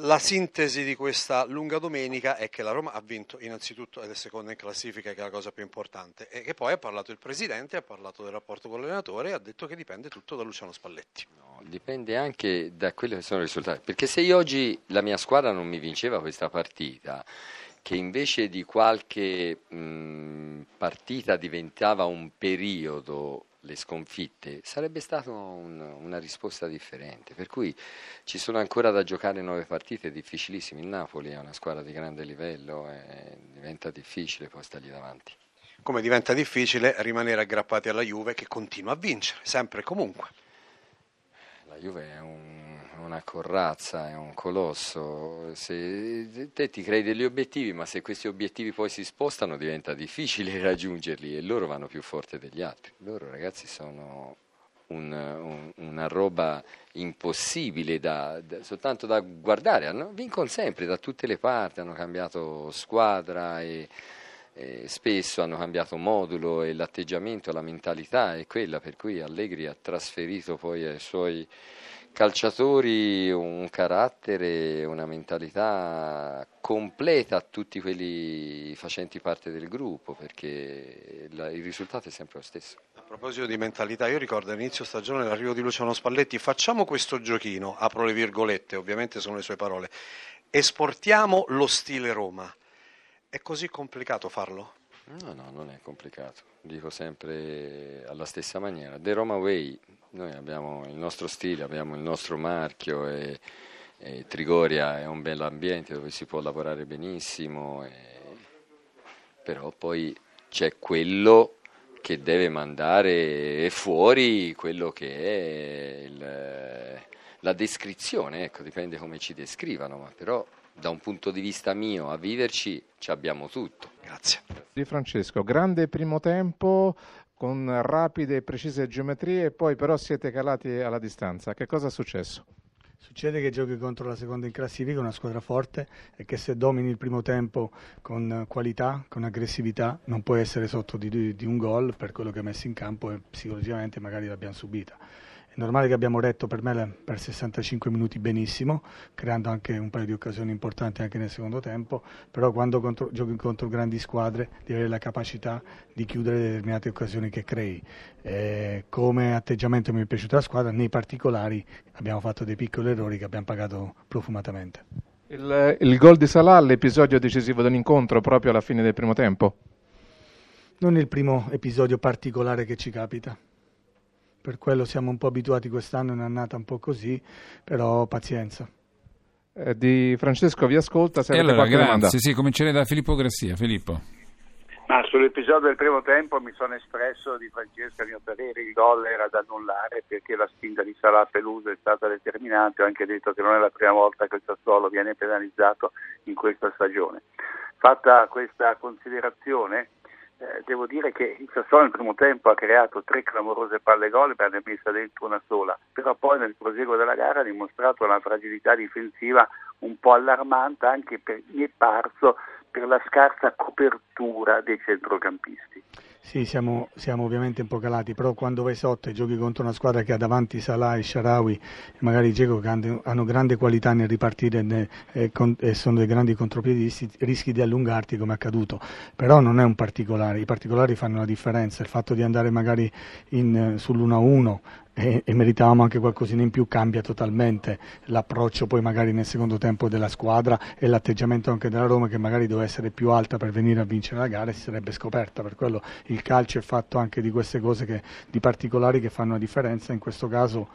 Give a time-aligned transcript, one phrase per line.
[0.00, 4.14] La sintesi di questa lunga domenica è che la Roma ha vinto innanzitutto ed è
[4.14, 7.16] seconda in classifica, che è la cosa più importante, e che poi ha parlato il
[7.16, 10.72] presidente, ha parlato del rapporto con l'allenatore e ha detto che dipende tutto da Luciano
[10.72, 11.24] Spalletti.
[11.38, 15.16] No, dipende anche da quelli che sono i risultati, perché se io oggi la mia
[15.16, 17.24] squadra non mi vinceva questa partita,
[17.80, 26.18] che invece di qualche mh, partita diventava un periodo le sconfitte, sarebbe stata un, una
[26.18, 27.34] risposta differente.
[27.34, 27.76] Per cui
[28.24, 30.80] ci sono ancora da giocare nove partite difficilissime.
[30.80, 35.32] Il Napoli è una squadra di grande livello e diventa difficile poi stargli davanti.
[35.82, 40.28] Come diventa difficile rimanere aggrappati alla Juve che continua a vincere, sempre e comunque.
[41.66, 42.55] La Juve è un
[43.06, 45.54] una corazza, è un colosso.
[45.54, 50.58] Se, te ti crei degli obiettivi, ma se questi obiettivi poi si spostano diventa difficile
[50.60, 52.92] raggiungerli e loro vanno più forte degli altri.
[52.98, 54.36] Loro ragazzi sono
[54.88, 61.26] un, un, una roba impossibile da, da, soltanto da guardare, hanno, vincono sempre da tutte
[61.26, 63.88] le parti, hanno cambiato squadra e,
[64.52, 69.76] e spesso hanno cambiato modulo e l'atteggiamento, la mentalità è quella per cui Allegri ha
[69.80, 71.46] trasferito poi ai suoi
[72.16, 81.62] calciatori un carattere, una mentalità completa a tutti quelli facenti parte del gruppo perché il
[81.62, 82.78] risultato è sempre lo stesso.
[82.94, 87.76] A proposito di mentalità, io ricordo all'inizio stagione l'arrivo di Luciano Spalletti, facciamo questo giochino,
[87.76, 89.90] apro le virgolette, ovviamente sono le sue parole,
[90.48, 92.50] esportiamo lo stile Roma.
[93.28, 94.75] È così complicato farlo?
[95.08, 98.98] No, no, non è complicato, dico sempre alla stessa maniera.
[98.98, 99.78] The Roma Way,
[100.10, 103.38] noi abbiamo il nostro stile, abbiamo il nostro marchio e,
[103.98, 107.90] e Trigoria è un bel ambiente dove si può lavorare benissimo, e,
[109.44, 110.16] però poi
[110.48, 111.58] c'è quello
[112.00, 117.00] che deve mandare fuori quello che è il,
[117.40, 120.44] la descrizione, ecco, dipende come ci descrivano, ma però
[120.78, 123.90] da un punto di vista mio a viverci ci abbiamo tutto.
[124.02, 124.40] Grazie.
[124.72, 126.96] Di Francesco, grande primo tempo
[127.34, 131.54] con rapide e precise geometrie, poi però siete calati alla distanza.
[131.54, 132.44] Che cosa è successo?
[132.98, 135.86] Succede che giochi contro la seconda in classifica, una squadra forte,
[136.16, 137.70] e che se domini il primo tempo
[138.02, 142.38] con qualità, con aggressività, non puoi essere sotto di, di un gol per quello che
[142.38, 144.96] hai messo in campo e psicologicamente magari l'abbiamo subita
[145.56, 148.82] normale che abbiamo retto per me per 65 minuti benissimo,
[149.14, 153.36] creando anche un paio di occasioni importanti anche nel secondo tempo, però quando contro, giochi
[153.36, 155.62] contro grandi squadre devi avere la capacità
[155.92, 157.82] di chiudere determinate occasioni che crei.
[158.22, 163.18] Eh, come atteggiamento mi è piaciuta la squadra, nei particolari abbiamo fatto dei piccoli errori
[163.18, 164.84] che abbiamo pagato profumatamente.
[165.28, 169.56] Il, il gol di Salah, l'episodio decisivo dell'incontro proprio alla fine del primo tempo?
[170.78, 173.36] Non il primo episodio particolare che ci capita
[174.46, 177.20] per quello siamo un po' abituati quest'anno, è un'annata un po' così,
[177.64, 178.64] però pazienza.
[179.52, 183.56] Eh, di Francesco vi ascolta, se e allora, grazie, sì, comincerei da Filippo Grassia.
[183.56, 183.98] Filippo.
[184.86, 189.04] Ma sull'episodio del primo tempo mi sono espresso di Francesca, a mio parere il gol
[189.04, 193.32] era da annullare perché la spinta di Salah Peluso è stata determinante, ho anche detto
[193.32, 195.90] che non è la prima volta che il Sassuolo viene penalizzato
[196.24, 197.22] in questa stagione.
[197.78, 199.88] Fatta questa considerazione,
[200.38, 204.34] eh, devo dire che il Sassuolo nel primo tempo ha creato tre clamorose palle gol
[204.36, 208.20] e ne messa dentro una sola, però poi nel proseguo della gara ha dimostrato una
[208.20, 209.48] fragilità difensiva
[209.78, 212.36] un po' allarmante anche per, mi è parso
[212.70, 215.82] per la scarsa copertura dei centrocampisti.
[216.28, 219.72] Sì, siamo, siamo, ovviamente un po' calati, però quando vai sotto e giochi contro una
[219.72, 221.58] squadra che ha davanti Salah e Sharawi
[222.00, 227.52] magari Dzeko che hanno, grande qualità nel ripartire e, e, sono dei grandi contropiedisti, rischi
[227.52, 228.80] di allungarti come è accaduto.
[229.14, 232.90] Però non è un particolare, i particolari fanno la differenza, il fatto di andare magari
[233.28, 234.58] in, sull'1-1
[234.98, 239.90] e, e, meritavamo anche qualcosina in più, cambia totalmente l'approccio poi magari nel secondo tempo
[239.90, 243.80] della squadra e l'atteggiamento anche della Roma che magari doveva essere più alta per venire
[243.80, 247.20] a vincere la gara e si sarebbe scoperta, per quello il calcio è fatto anche
[247.20, 250.68] di queste cose che, di particolari che fanno la differenza, in questo caso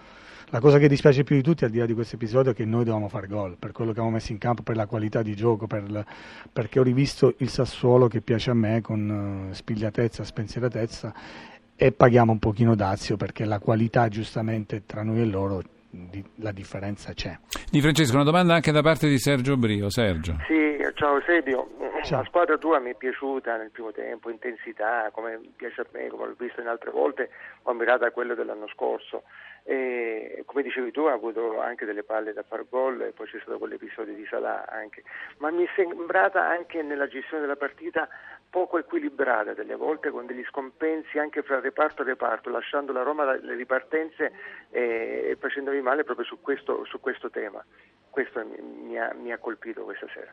[0.54, 2.66] la cosa che dispiace più di tutti al di là di questo episodio è che
[2.66, 5.34] noi dovevamo fare gol per quello che abbiamo messo in campo, per la qualità di
[5.34, 6.06] gioco, per
[6.52, 11.14] perché ho rivisto il Sassuolo che piace a me con uh, spigliatezza, spensieratezza
[11.74, 16.52] e paghiamo un pochino dazio perché la qualità giustamente tra noi e loro di, la
[16.52, 17.38] differenza c'è.
[17.70, 19.90] Di Francesco, una domanda anche da parte di Sergio Brio.
[19.90, 20.36] Sergio.
[20.48, 21.70] Sì, ciao Sebio.
[22.04, 22.20] Ciao.
[22.20, 26.28] La squadra tua mi è piaciuta nel primo tempo, intensità, come piace a me, come
[26.28, 27.30] l'ho visto in altre volte,
[27.64, 29.24] ho ammirato a quello dell'anno scorso.
[29.64, 33.40] E, come dicevi tu ha avuto anche delle palle da far gol e poi c'è
[33.42, 35.04] stato quell'episodio di Salah anche
[35.38, 38.10] ma mi è sembrata anche nella gestione della partita
[38.50, 43.36] poco equilibrata delle volte con degli scompensi anche fra reparto e reparto lasciando la Roma
[43.36, 44.32] le ripartenze
[44.72, 47.64] e, e facendovi male proprio su questo, su questo tema
[48.12, 50.32] questo mi, ha, mi ha colpito questa sera.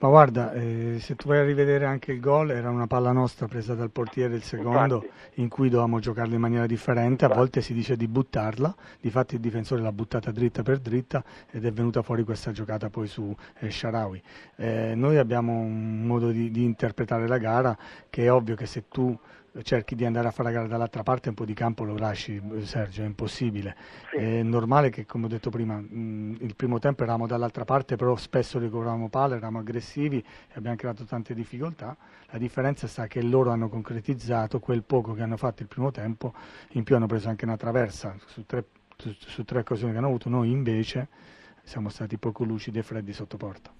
[0.00, 3.48] Ma guarda, eh, se tu vai a rivedere anche il gol, era una palla nostra
[3.48, 5.40] presa dal portiere il secondo, Infatti.
[5.40, 9.40] in cui dovevamo giocarla in maniera differente, a volte si dice di buttarla, difatti il
[9.40, 13.72] difensore l'ha buttata dritta per dritta ed è venuta fuori questa giocata poi su eh,
[13.72, 14.22] Sharawi.
[14.54, 17.76] Eh, noi abbiamo un modo di, di interpretare la gara
[18.08, 19.18] che è ovvio che se tu
[19.62, 22.40] cerchi di andare a fare la gara dall'altra parte un po' di campo lo lasci
[22.62, 23.76] Sergio, è impossibile.
[24.10, 24.16] Sì.
[24.16, 28.16] È normale che come ho detto prima mh, il primo tempo eravamo dall'altra parte però
[28.16, 31.96] spesso ricorravamo palle, eravamo aggressivi e abbiamo creato tante difficoltà.
[32.30, 36.34] La differenza sta che loro hanno concretizzato quel poco che hanno fatto il primo tempo,
[36.72, 38.66] in più hanno preso anche una traversa su tre,
[38.96, 41.08] su, su tre occasioni che hanno avuto, noi invece
[41.62, 43.70] siamo stati poco lucidi e freddi sotto porta.